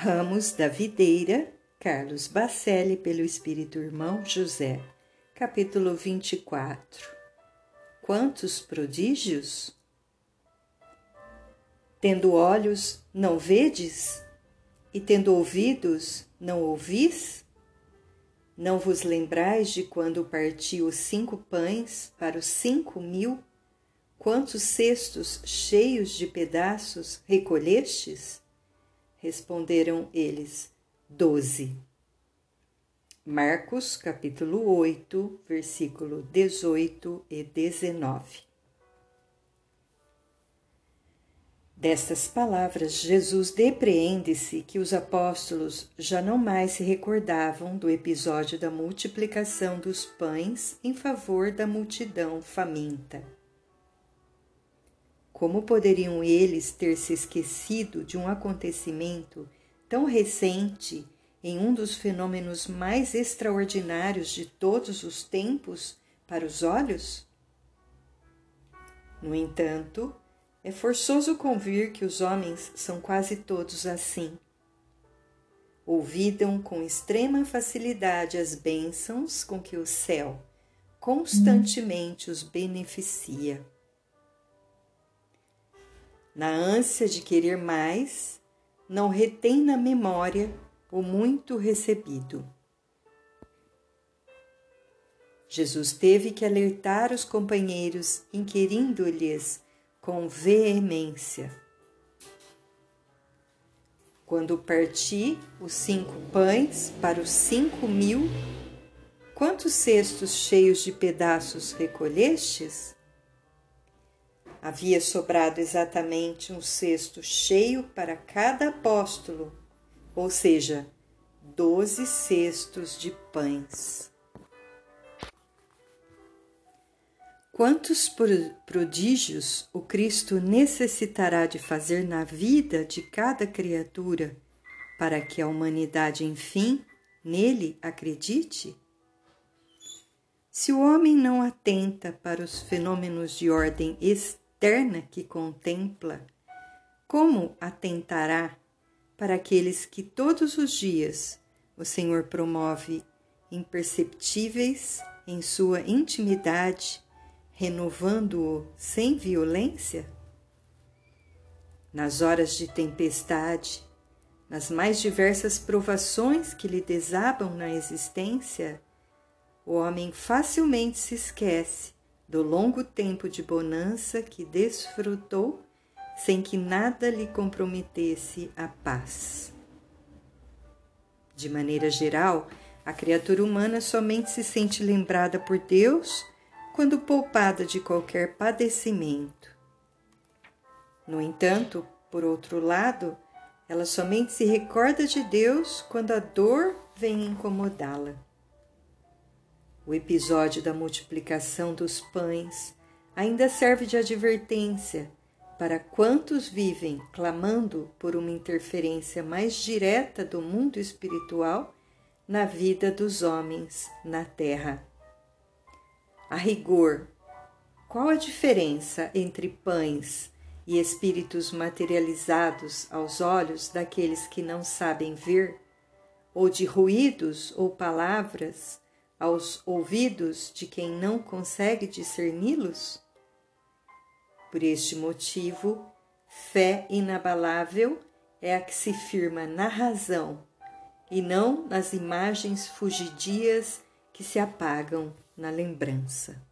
Ramos 0.00 0.52
da 0.52 0.68
Videira, 0.68 1.52
Carlos 1.80 2.28
Bacelli, 2.28 2.96
pelo 2.96 3.20
Espírito 3.20 3.80
Irmão 3.80 4.24
José. 4.24 4.80
Capítulo 5.34 5.96
24 5.96 7.04
Quantos 8.00 8.60
prodígios? 8.60 9.76
Tendo 12.00 12.32
olhos, 12.32 13.00
não 13.12 13.40
vedes? 13.40 14.22
E 14.94 15.00
tendo 15.00 15.34
ouvidos, 15.34 16.26
não 16.38 16.62
ouvis? 16.62 17.44
Não 18.56 18.78
vos 18.78 19.02
lembrais 19.02 19.70
de 19.70 19.82
quando 19.82 20.24
partiu 20.24 20.86
os 20.86 20.94
cinco 20.94 21.38
pães 21.38 22.12
para 22.16 22.38
os 22.38 22.46
cinco 22.46 23.00
mil? 23.00 23.42
Quantos 24.16 24.62
cestos 24.62 25.40
cheios 25.44 26.10
de 26.10 26.28
pedaços 26.28 27.20
recolhestes? 27.26 28.46
Responderam 29.18 30.08
eles: 30.14 30.70
Doze. 31.08 31.76
Marcos, 33.26 33.96
capítulo 33.96 34.74
8, 34.76 35.40
versículo 35.46 36.22
18 36.32 37.26
e 37.28 37.44
19. 37.44 38.48
Destas 41.76 42.26
palavras, 42.26 42.94
Jesus 42.94 43.52
depreende-se 43.52 44.62
que 44.62 44.78
os 44.78 44.92
apóstolos 44.92 45.88
já 45.96 46.20
não 46.20 46.36
mais 46.36 46.72
se 46.72 46.82
recordavam 46.82 47.76
do 47.76 47.88
episódio 47.88 48.58
da 48.58 48.70
multiplicação 48.70 49.78
dos 49.78 50.04
pães 50.04 50.76
em 50.82 50.92
favor 50.92 51.52
da 51.52 51.66
multidão 51.66 52.42
faminta. 52.42 53.37
Como 55.38 55.62
poderiam 55.62 56.24
eles 56.24 56.72
ter 56.72 56.96
se 56.96 57.12
esquecido 57.12 58.02
de 58.02 58.18
um 58.18 58.26
acontecimento 58.26 59.48
tão 59.88 60.04
recente 60.04 61.06
em 61.44 61.60
um 61.60 61.72
dos 61.72 61.94
fenômenos 61.94 62.66
mais 62.66 63.14
extraordinários 63.14 64.30
de 64.30 64.46
todos 64.46 65.04
os 65.04 65.22
tempos 65.22 65.96
para 66.26 66.44
os 66.44 66.64
olhos? 66.64 67.24
No 69.22 69.32
entanto, 69.32 70.12
é 70.64 70.72
forçoso 70.72 71.36
convir 71.36 71.92
que 71.92 72.04
os 72.04 72.20
homens 72.20 72.72
são 72.74 73.00
quase 73.00 73.36
todos 73.36 73.86
assim. 73.86 74.36
Ouvidam 75.86 76.60
com 76.60 76.82
extrema 76.82 77.44
facilidade 77.44 78.36
as 78.36 78.56
bênçãos 78.56 79.44
com 79.44 79.60
que 79.60 79.76
o 79.76 79.86
céu 79.86 80.42
constantemente 80.98 82.28
os 82.28 82.42
beneficia 82.42 83.64
na 86.38 86.50
ânsia 86.50 87.08
de 87.08 87.20
querer 87.20 87.56
mais, 87.56 88.40
não 88.88 89.08
retém 89.08 89.60
na 89.60 89.76
memória 89.76 90.54
o 90.88 91.02
muito 91.02 91.56
recebido. 91.56 92.48
Jesus 95.48 95.92
teve 95.92 96.30
que 96.30 96.44
alertar 96.44 97.12
os 97.12 97.24
companheiros, 97.24 98.22
inquirindo-lhes 98.32 99.60
com 100.00 100.28
veemência. 100.28 101.50
Quando 104.24 104.56
parti 104.58 105.36
os 105.60 105.72
cinco 105.72 106.14
pães 106.30 106.92
para 107.00 107.20
os 107.20 107.30
cinco 107.30 107.88
mil, 107.88 108.28
quantos 109.34 109.72
cestos 109.72 110.30
cheios 110.30 110.84
de 110.84 110.92
pedaços 110.92 111.72
recolhestes? 111.72 112.96
Havia 114.60 115.00
sobrado 115.00 115.60
exatamente 115.60 116.52
um 116.52 116.60
cesto 116.60 117.22
cheio 117.22 117.84
para 117.94 118.16
cada 118.16 118.68
apóstolo, 118.68 119.56
ou 120.14 120.28
seja, 120.28 120.86
doze 121.42 122.06
cestos 122.06 122.98
de 122.98 123.12
pães. 123.32 124.12
Quantos 127.52 128.08
prodígios 128.66 129.68
o 129.72 129.80
Cristo 129.80 130.40
necessitará 130.40 131.46
de 131.46 131.58
fazer 131.58 132.06
na 132.06 132.22
vida 132.24 132.84
de 132.84 133.02
cada 133.02 133.46
criatura 133.46 134.36
para 134.98 135.20
que 135.20 135.40
a 135.40 135.48
humanidade, 135.48 136.24
enfim, 136.24 136.84
nele 137.24 137.78
acredite? 137.82 138.76
Se 140.50 140.72
o 140.72 140.80
homem 140.80 141.16
não 141.16 141.42
atenta 141.42 142.12
para 142.12 142.42
os 142.42 142.60
fenômenos 142.60 143.38
de 143.38 143.50
ordem 143.50 143.96
externa, 144.00 144.47
eterna 144.58 145.02
que 145.02 145.22
contempla, 145.22 146.26
como 147.06 147.56
atentará 147.60 148.58
para 149.16 149.34
aqueles 149.34 149.86
que 149.86 150.02
todos 150.02 150.58
os 150.58 150.72
dias 150.72 151.40
o 151.76 151.84
Senhor 151.84 152.24
promove 152.24 153.04
imperceptíveis 153.52 155.00
em 155.28 155.40
sua 155.40 155.80
intimidade, 155.82 157.00
renovando-o 157.52 158.66
sem 158.76 159.16
violência? 159.16 160.10
Nas 161.92 162.20
horas 162.20 162.56
de 162.56 162.66
tempestade, 162.66 163.84
nas 164.50 164.72
mais 164.72 165.00
diversas 165.00 165.56
provações 165.56 166.52
que 166.52 166.66
lhe 166.66 166.80
desabam 166.80 167.54
na 167.54 167.70
existência, 167.70 168.82
o 169.64 169.74
homem 169.74 170.10
facilmente 170.10 170.98
se 170.98 171.14
esquece 171.14 171.97
do 172.28 172.42
longo 172.42 172.84
tempo 172.84 173.28
de 173.28 173.42
bonança 173.42 174.20
que 174.20 174.44
desfrutou 174.44 175.62
sem 176.18 176.42
que 176.42 176.58
nada 176.58 177.08
lhe 177.08 177.26
comprometesse 177.28 178.50
a 178.56 178.68
paz. 178.68 179.54
De 181.34 181.48
maneira 181.48 181.88
geral, 181.88 182.48
a 182.84 182.92
criatura 182.92 183.42
humana 183.42 183.80
somente 183.80 184.30
se 184.30 184.42
sente 184.44 184.82
lembrada 184.82 185.38
por 185.38 185.58
Deus 185.58 186.26
quando 186.74 186.98
poupada 186.98 187.64
de 187.64 187.80
qualquer 187.80 188.36
padecimento. 188.36 189.56
No 191.06 191.20
entanto, 191.20 191.86
por 192.10 192.24
outro 192.24 192.60
lado, 192.60 193.16
ela 193.68 193.86
somente 193.86 194.32
se 194.32 194.44
recorda 194.44 195.06
de 195.06 195.22
Deus 195.24 195.82
quando 195.88 196.12
a 196.12 196.18
dor 196.18 196.74
vem 196.96 197.24
incomodá-la. 197.24 198.27
O 199.88 199.94
episódio 199.94 200.60
da 200.60 200.74
multiplicação 200.74 201.72
dos 201.72 201.98
pães 201.98 202.74
ainda 203.16 203.48
serve 203.48 203.86
de 203.86 203.96
advertência 203.96 205.10
para 205.58 205.78
quantos 205.78 206.46
vivem 206.46 207.00
clamando 207.10 207.90
por 207.98 208.14
uma 208.14 208.30
interferência 208.30 209.22
mais 209.22 209.54
direta 209.54 210.26
do 210.26 210.42
mundo 210.42 210.78
espiritual 210.78 211.74
na 212.28 212.44
vida 212.44 212.92
dos 212.92 213.22
homens 213.22 213.90
na 214.04 214.26
terra. 214.26 214.86
A 216.28 216.36
rigor, 216.36 217.08
qual 217.88 218.10
a 218.10 218.14
diferença 218.14 219.10
entre 219.14 219.48
pães 219.48 220.30
e 220.66 220.78
espíritos 220.78 221.50
materializados 221.50 222.86
aos 222.92 223.22
olhos 223.22 223.70
daqueles 223.70 224.26
que 224.26 224.42
não 224.42 224.62
sabem 224.62 225.14
ver, 225.14 225.58
ou 226.34 226.50
de 226.50 226.66
ruídos 226.66 227.54
ou 227.56 227.70
palavras 227.70 228.86
aos 229.18 229.62
ouvidos 229.66 230.52
de 230.54 230.66
quem 230.66 230.90
não 230.90 231.18
consegue 231.18 231.86
discerni-los? 231.86 233.02
Por 234.50 234.62
este 234.62 234.96
motivo, 234.96 235.84
fé 236.26 236.86
inabalável 236.88 238.00
é 238.40 238.54
a 238.54 238.60
que 238.60 238.74
se 238.74 238.92
firma 238.92 239.46
na 239.46 239.68
razão 239.68 240.42
e 241.10 241.20
não 241.20 241.66
nas 241.66 241.92
imagens 241.92 242.68
fugidias 242.68 243.82
que 244.12 244.22
se 244.22 244.38
apagam 244.38 245.12
na 245.36 245.50
lembrança. 245.50 246.47